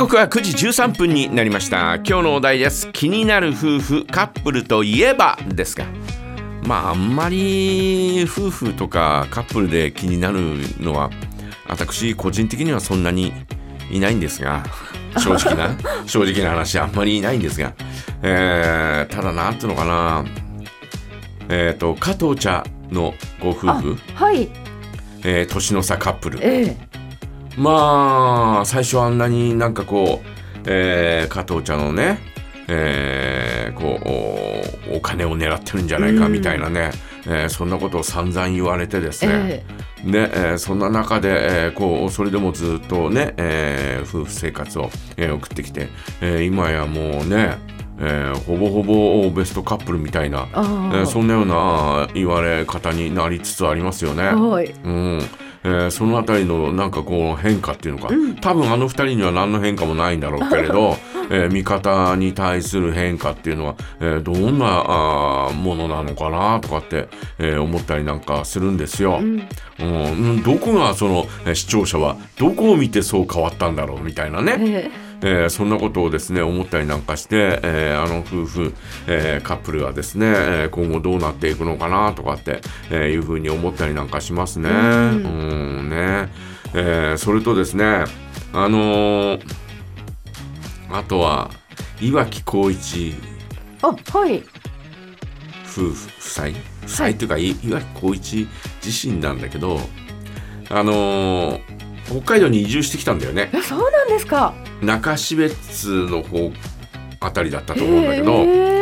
[0.00, 1.96] 刻は9時13分になりました。
[1.96, 2.90] 今日のお題です。
[2.90, 5.84] 気になる夫婦カップルといえばですが
[6.66, 11.10] まああんまり夫婦とかカップルで気になるのは
[11.68, 13.34] 私個人的にはそんなに
[13.90, 14.64] いないんですが
[15.22, 15.76] 正直な
[16.06, 17.74] 正直な話あんまりいないんですが、
[18.22, 20.24] えー、ただなんていうのかな。
[21.50, 24.48] えっ、と加藤茶のご夫婦、はい。
[25.24, 26.38] えー年の差カップル。
[26.40, 26.89] ええ
[27.56, 30.28] まあ最初あんなになんかこう、
[30.66, 32.18] えー加藤茶のね、
[32.68, 33.98] えーこ
[34.90, 36.90] うおお金を狙ってるんじゃないかみたいなね、
[37.26, 39.64] えーそんなことを散々言われてですね、
[40.04, 45.88] えで、えーそんな中で、えーこうそれでもずっとね、えー夫婦生活を、えー送ってきて、
[46.20, 47.58] えー今やもうね、
[47.98, 54.22] えーほぼほぼベストカップルみたいな、えーそんなような言われ方になりつつありますよね。
[54.28, 54.74] はい。
[54.84, 55.20] うん
[55.62, 58.08] えーそのあたりのなんかこう変化っていうのか、
[58.40, 60.96] 多分あの二人には何の変化もないんだろうけれど、
[61.30, 67.08] えー味方に対する変化っていうのは、えーどんなあーものなのかなとかって、
[67.38, 69.18] えー思ったりなんかするんですよ。
[69.20, 69.42] うん。
[69.80, 69.84] う
[70.38, 70.42] ん。
[70.42, 74.90] どこがそのえー視聴者はどこを見てそう変わったんだろうみたいなね。
[75.22, 78.74] ええーそんなことをですね思ったりなんかして、えーあの夫婦、
[79.06, 84.68] えーカップルはですね、えー今後どうなっていくのかなとかって、えーいうふうに思ったりなんかしますね。
[84.70, 86.28] うんね。
[86.74, 88.04] えーそれとですね
[88.52, 89.42] あのー
[90.92, 91.50] あとは
[92.00, 93.14] 岩城浩一
[93.82, 94.42] あはい。
[95.66, 96.48] 夫婦夫妻。
[96.48, 98.48] 夫妻っていうか、い岩城浩一
[98.84, 99.78] 自身なんだけど
[100.68, 101.60] あのー
[102.06, 103.50] 北海道に移住してきたんだよね。
[103.54, 106.52] えそうなんですか中標津の方
[107.20, 108.80] あたりだったと思うんだけど、え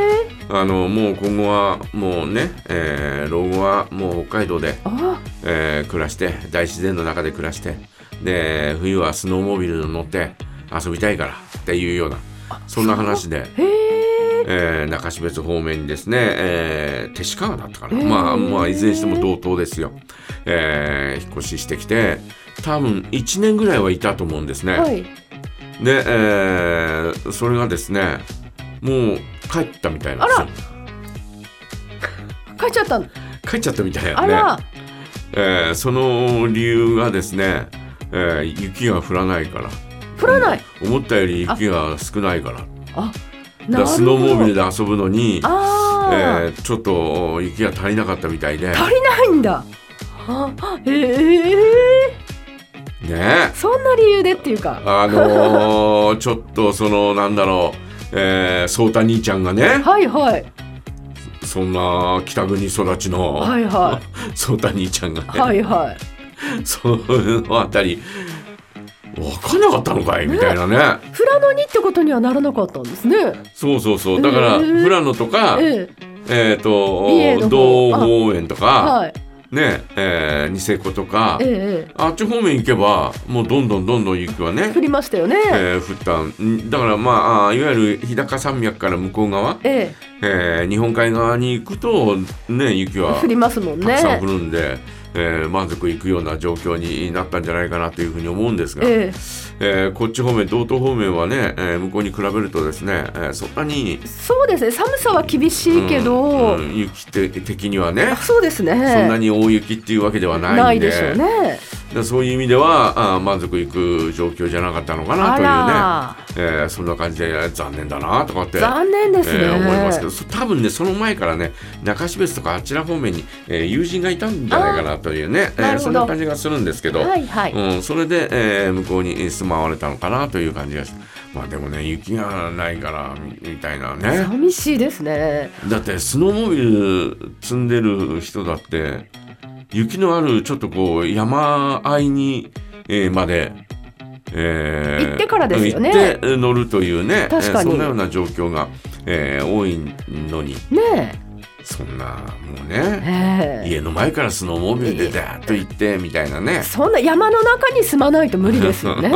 [0.50, 5.20] あのもう今後はもうね、えー老後はもう北海道で、あ。
[5.44, 7.76] えー暮らして大自然の中で暮らして
[8.22, 10.32] で冬はスノーモービルに乗って
[10.72, 12.18] 遊びたいからっていうような
[12.66, 19.92] そんな話で、へええー中標津方面にですね、えー勅使川だったかな、まあまあいずれにしても同等ですよ、
[20.46, 22.18] えー引っ越ししてきて
[22.62, 24.78] 多分1年ぐらいはいたと思うんですね。
[24.78, 25.04] はい
[25.82, 28.18] で、えーそれがですね
[28.80, 29.18] もう
[29.50, 30.68] 帰ったみたいなんですよ。
[32.58, 33.06] 帰っちゃったの？
[33.48, 34.64] 帰っちゃったみたいなね
[35.32, 37.68] えーその理由がですね、
[38.12, 39.70] えー雪が降らないから。
[40.20, 40.60] 降らない？
[40.82, 42.64] 思ったより雪が少ないから。
[42.96, 43.12] あ
[43.70, 48.70] だスノーモービルでで遊ぶのに、えーちょっと雪が足りなかったみたいで。
[48.70, 49.64] 足りないんだ。
[50.26, 50.52] あ
[50.84, 52.16] へえ
[53.08, 53.50] ね。
[53.54, 54.80] そんな理由でっていうか。
[54.84, 57.78] あのーちょっとそのなんだろう。
[58.12, 59.82] えー、そうた兄ちゃんがね。
[59.82, 60.44] はいはい。
[61.44, 64.00] そんな北国育ちの、はいは
[64.34, 65.96] そうた兄ちゃんがね、いはいはい。
[66.64, 68.02] そのあたり。
[69.16, 70.28] 分かんなかったのかい？
[70.28, 70.78] みたいなね。
[71.16, 73.16] 富良野にってことにはならなかったんですね。
[73.54, 74.22] そうそうそう。
[74.22, 74.82] だからえー。
[74.82, 75.88] 富良野とか、え
[76.28, 77.48] えっ、と美瑛の方。
[77.48, 79.12] 道方園とえか、はい
[79.50, 84.68] ねえーニセコとか、えええあっち方面行けばもうどんどんどんどん雪はね。
[84.68, 85.36] え降、りましたよね。
[85.52, 86.68] えー降ったん。
[86.68, 90.64] だからまああいわゆる日高山脈から向こう側、ええ。
[90.66, 92.16] ー日本海側に行くと
[92.48, 93.86] ね雪えは降りますもんね。
[93.86, 94.78] たくさん降るんで、
[95.18, 99.12] えー満足いくような状況になったんじゃないかなというふうに思うんですが、え
[99.60, 99.88] え。
[99.88, 104.70] ーこっち方面道東方面はね、えー向こうに比べるとですね、えーそんなにえ、そうですね。
[104.70, 108.72] 寒さは厳しいけど、うんうん雪て的にはねあそうですね。
[108.72, 111.16] そんなに大雪っていうわけではないんでないでしょうね。
[111.16, 111.58] で
[112.02, 115.48] そういう意味ではあ満足いく状況じゃなかったのかなあというね。
[115.48, 116.16] ら、
[116.62, 118.58] えーそんな感じで残念だなとかって。
[118.60, 120.10] 残念ですね、えー思いますけど。
[120.10, 128.28] そ多分ねその前からね中標津とかあちら方面に、えー友人がいたんじゃないかなというね、えーそんな感じがするんですけど、はいはい、うん、それで、
[128.66, 130.92] えー向こうに住まわれたのかなという感じがし
[131.34, 134.24] まあでもね雪がないからみみたいなね。
[134.24, 135.50] 寂しいですね。
[135.68, 139.06] だってスノーモービル積んでる人だって
[139.72, 142.50] 雪のあるちょっとこう山あいに、
[142.88, 143.52] えーまで、
[144.32, 145.90] えー行ってからですよね。
[145.92, 147.70] 行って乗るというね確かに。
[147.70, 148.68] えーそんなような状況が、
[149.06, 149.78] えー多い
[150.30, 150.54] のに。
[150.70, 151.20] ね
[151.64, 153.62] そんなもうえねえ。
[153.66, 156.62] え家の前からスノーモービルでダーッと行ってみたいなね。
[156.62, 159.10] そんな山の中に住まないと無理ですよね。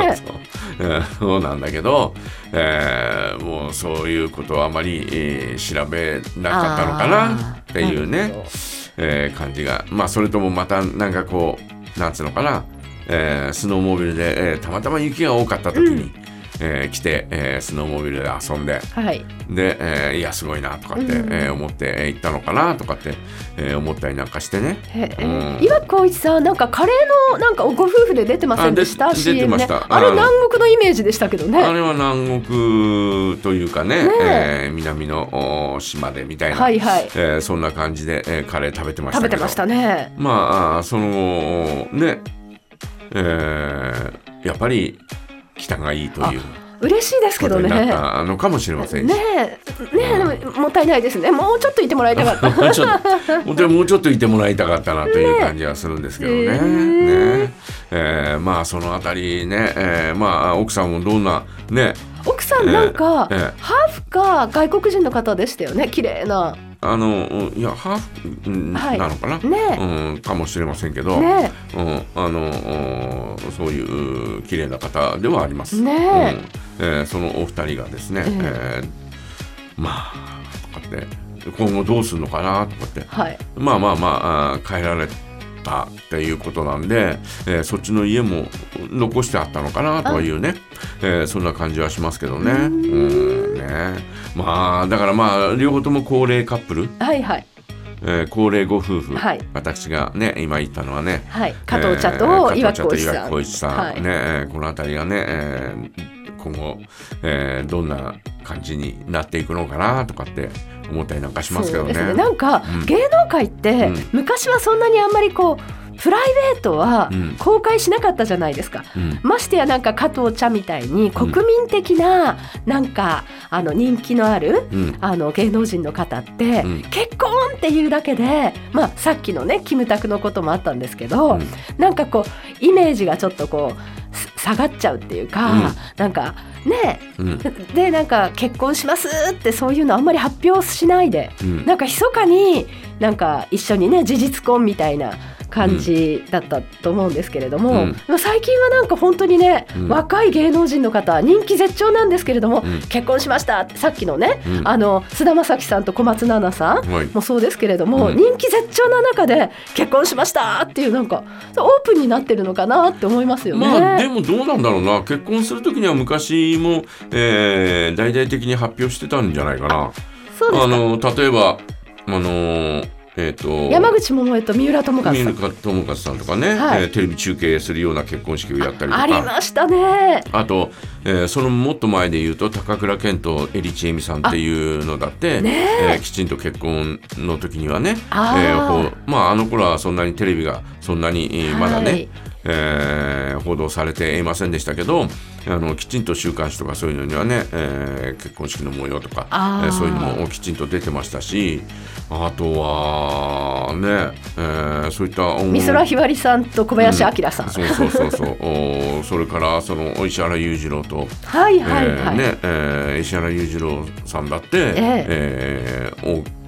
[1.19, 1.41] そう。
[1.41, 2.13] なんだけど、
[2.53, 8.35] えーもうそういうことはあまり、えー調べなかったのかなっていうね
[8.97, 9.85] えー感じが。
[9.91, 11.59] まあそれともまたなんかこ
[11.97, 12.65] うなんつうのかな、
[13.09, 16.13] えースノーモービルで、えーたまたま雪が多かった時に、
[16.65, 19.25] えー来て、えースノーモービルで遊んではい。
[19.51, 23.15] で、えーいやすごいなとかって、うんえー思ってえー行ったのかなとかって、
[23.57, 24.79] えー思ったりなんかしてね。
[25.21, 25.59] うん。
[25.61, 29.13] 岩城浩一さんなんかカレーのなんかご夫婦で出てませんでした？
[29.13, 29.87] 出てました。
[29.93, 30.13] あれうん。
[30.15, 34.69] 南国のイメージでしたけどあねれは南国というかねねえ。
[34.71, 37.05] ー南のお島でみたいな、はいはい。
[37.17, 39.33] えーそんな感じで、えーカレー食べてましたけど。
[39.33, 40.15] 食べてましたね。
[40.17, 42.21] まあそのね、
[43.11, 44.99] えーやっぱり
[45.75, 46.41] 北がいいという。
[46.83, 47.69] 嬉しいですけどね。
[47.69, 49.15] ことになったのかもしれませんし、ね
[49.95, 49.97] え。
[49.97, 51.31] ねえでももったいないですね。
[51.31, 52.51] もうちょっといてもらいたかった。
[52.51, 53.09] もうちょっと
[53.45, 56.59] 本当にもうちょっといてもらいたかったなという感じはするんですけどね。
[56.59, 57.55] ねね
[57.93, 58.35] え。
[58.37, 61.95] ーまあそのあたりね、えーまあ奥さんもどんなね。
[62.27, 65.89] 奥さんなんか、ええええハーフか外国人の方でしたよね。
[65.89, 67.99] 綺麗なあのうんいやハー
[68.43, 70.13] フなのかな、ね。
[70.15, 71.53] うん、かもしれませんけど、ね。
[71.77, 75.81] うん、あのうんそういう綺麗な方ではあります。
[75.81, 75.93] ね。
[76.81, 76.85] うん。
[76.85, 78.83] えーそのお二人がですね、ええ。
[78.83, 78.89] えー
[79.81, 80.43] まあ
[80.75, 81.07] とかって
[81.57, 83.39] 今後どうするのかなとかってはい。
[83.57, 85.07] まあまあまああー帰られ
[85.63, 88.47] たっていうことなんで、えーそっちの家も
[88.91, 90.57] 残してあったのかなというね、
[91.01, 92.51] えーそんな感じはしますけどね。
[92.53, 92.69] う
[93.39, 93.95] んね。
[94.35, 97.47] まあだからまあ両方とも高齢カップル、はいはい。
[98.05, 99.41] えー高齢ご夫婦、はい。
[99.55, 101.25] 私がね今言ったのはね。
[101.29, 101.55] はい。
[101.67, 104.01] 加藤茶えとー岩城浩一さん城浩一さん、はい。
[104.01, 106.13] ねえーこの辺りがね、えー
[106.43, 106.79] 今後、
[107.23, 110.51] えーどんな感じになっていくのかなとかって
[110.91, 111.93] 思ったりなんかしますけどね。
[111.93, 112.15] ね。
[112.15, 112.87] なんか、うん。
[112.87, 113.97] 芸能界って、うん。
[114.13, 116.21] 昔はそんなにあんまりこうプライ
[116.55, 117.37] ベートはうん。
[117.39, 118.85] 公開しなかったじゃないですか。
[118.97, 119.21] うん。
[119.23, 124.97] ましてやなんか加藤茶みたいに国民的ななんかあの人気のあるうん。
[125.01, 126.83] あの芸能人の方って、うん。
[126.91, 131.43] 結婚っていうだけで、まあ、さっきのねキムタクのこともあったんですけど、うん。
[131.79, 135.63] なんかこうイメージがちょっとこうす下がっちゃうっていうか、うん。
[135.97, 136.35] なんか
[136.67, 137.39] ねうん。
[137.75, 141.65] でなんか結婚しますってそういうのあんまり発表しないでうん。
[141.65, 142.67] なんか密かに
[142.99, 145.13] なんか一緒にね事実婚みたいな
[145.53, 148.19] 感じだったと思うんですけれども、うん。
[148.19, 149.89] 最近はなんか本当にね、うん。
[149.89, 152.81] 若い芸能人の方人気絶頂なんですけれども、うん。
[152.89, 154.69] 結婚しましたってさっきのね、うん。
[154.69, 157.07] あの菅田将暉さんと小松菜奈さんはい。
[157.13, 158.17] もそうですけれども、うん。
[158.17, 161.23] 人気絶頂な中で結婚しましたっていうなんか
[161.57, 163.67] オープンになってるのかなって思いますよね。
[163.67, 165.01] まあでもどうなんだろうな。
[165.03, 169.93] 結婚する時には昔も、えー大々的に発表してたんじゃないかな。
[170.55, 171.59] あの例えば
[172.07, 172.83] あの
[173.15, 175.15] えっ、と山口百恵と三浦友和さん。
[175.15, 176.83] 三浦友和さんとかね、はい。
[176.83, 179.03] えーテレビ中継するような結婚式をやったりとか。
[179.03, 180.23] ありましたね。
[180.33, 180.71] あと、
[181.05, 185.67] えーそのもっと前で言うと高倉健とエリチエミさんっていうのだって、ね。
[185.93, 188.41] えーきちんと結婚の時にはね、あー。
[188.43, 192.09] えーまあ、あの頃はそんなにテレビがそんなに、えーまだね、はい
[192.45, 195.09] えー報道されていませんでしたけど
[195.49, 201.61] あのきちんと週刊誌とかそういうのにはね、えー結婚式の模様とか、えーそういうのもきちんと出てましたし
[202.11, 207.51] あとはね、えーそういった美空ひばりさんと小林明さん。
[207.51, 208.29] そうそうそうそう。
[208.29, 209.03] おー。
[209.05, 211.87] それからその石原裕次郎と、はいはいはい。
[211.87, 214.75] えーねえー石原裕次郎さんだって、え。
[214.77, 216.42] えーお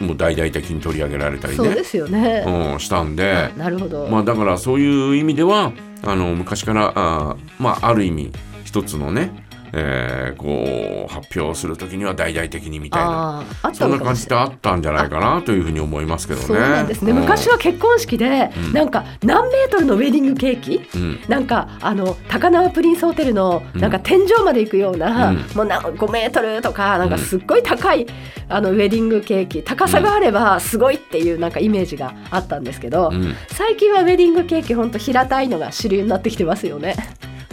[0.00, 2.44] もう大々的に取り上げられたりね、そうですよね。
[2.46, 4.06] うん、したんで、なるほど。
[4.08, 5.72] まあ、だからそういう意味では
[6.04, 8.32] あの昔からあ,、まあ、ある意味
[8.64, 13.38] 一つのね、えーこう発表する時には大々的にみたいな。
[13.40, 13.98] あーあったそんな。
[13.98, 16.46] 感じであったんじゃないかなというふうに思いますけどね。
[16.46, 17.12] そうなんですね。
[17.12, 18.72] うん昔は結婚式で、うん。
[18.72, 21.20] なんか何メートルのウェディングケーキ、うん。
[21.28, 23.80] なんかあの高輪プリンスホテルのうん。
[23.80, 25.36] なんか天井まで行くような、うん。
[25.54, 28.06] もうな5メートルとかなんかすっごい高い、
[28.48, 29.62] あのウェディングケーキ。
[29.62, 33.34] 高さがあればすごいっていうなんかイメージがあったんですけど、うん。
[33.48, 36.94] 最近はウェディングケーキ本当平たいのが主流になってきてますよね。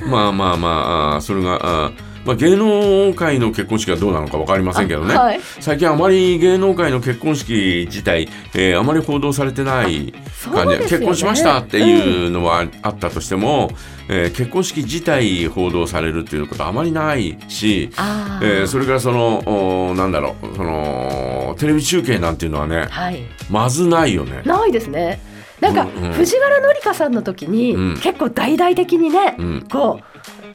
[0.09, 1.93] まあまあまあそれがあー、
[2.25, 5.39] まあ、芸能界の結婚式はどうなのか分かりませんけどね、はい。
[5.59, 10.13] 最近あまり芸能界の結婚式自体、えーあまり報道されてない
[10.53, 10.77] 感じ。
[10.77, 10.79] ね。
[10.79, 13.71] 結婚しましたっていうのはあったとしても、
[14.09, 17.89] えー結婚式自体報道されるっていうことはあまりないし、
[18.41, 23.23] えーそれからそのおなんだろうそのテレビ中継なんていうのはねはい。
[23.49, 24.41] まずないよね。
[24.45, 25.19] ないですね。
[25.63, 27.93] なんか、藤原紀香さんの時に、うん。
[27.95, 29.67] 結構大々的にね、うん。
[29.71, 29.99] こ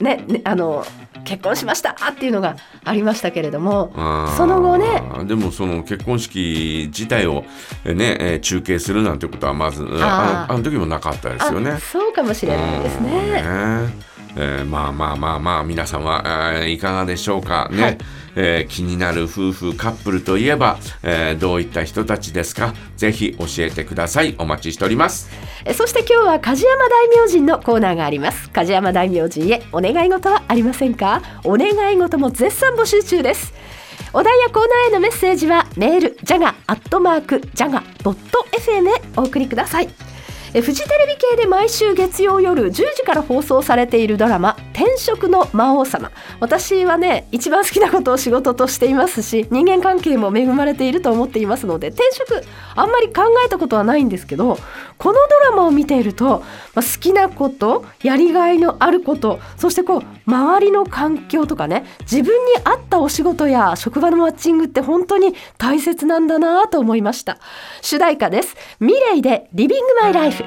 [0.01, 0.85] うねねあの
[1.25, 3.93] 結婚しましたっていうのがありましたけれども、
[4.37, 7.45] その後ねでもその結婚式自体を、
[7.85, 11.73] えーねえー中継するなんてことはまずあのあの時もなかったですよね。
[11.73, 11.79] あ。
[11.79, 13.43] そうかもしれないですね。
[14.37, 16.23] えーまあまあまあまあ皆さんは、
[16.63, 17.69] えーいかがでしょうか？
[17.71, 17.99] ね、はい。
[18.37, 22.75] えー気になる夫婦カップルといえば、えーどういった人たちですか？
[22.97, 24.35] ぜひ教えてください。
[24.39, 25.31] お待ちしております。
[25.65, 28.49] えそして今日は梶山大明神のコーナーがあります。
[28.51, 31.23] 梶山大明神へお願い事はありませんか？
[31.45, 33.53] お願い事も絶賛募集中です。
[34.15, 39.89] お題やコーナーへのメッセージはメールジャガアットマークジャガドット FM へお送りください
[40.55, 52.43] えフジテレビ系で毎週月曜夜10時から放送されているドラマ「転職の魔王様」私はね一番好きなことを仕事としていますし人間関係も恵まれていると思っていますので転職
[52.75, 54.59] あんまり考えたことはないんですけど
[54.97, 56.43] このドラマを見ていると、
[56.75, 67.39] まあ、好きなことやりがいのあることそしてこう周りの環境とかね自分に合ったお仕事や職場のマッチングって本当に大切なんだなと思いました。
[67.81, 68.57] 主題歌です。
[68.81, 70.37] ミレイでリビングマイライフ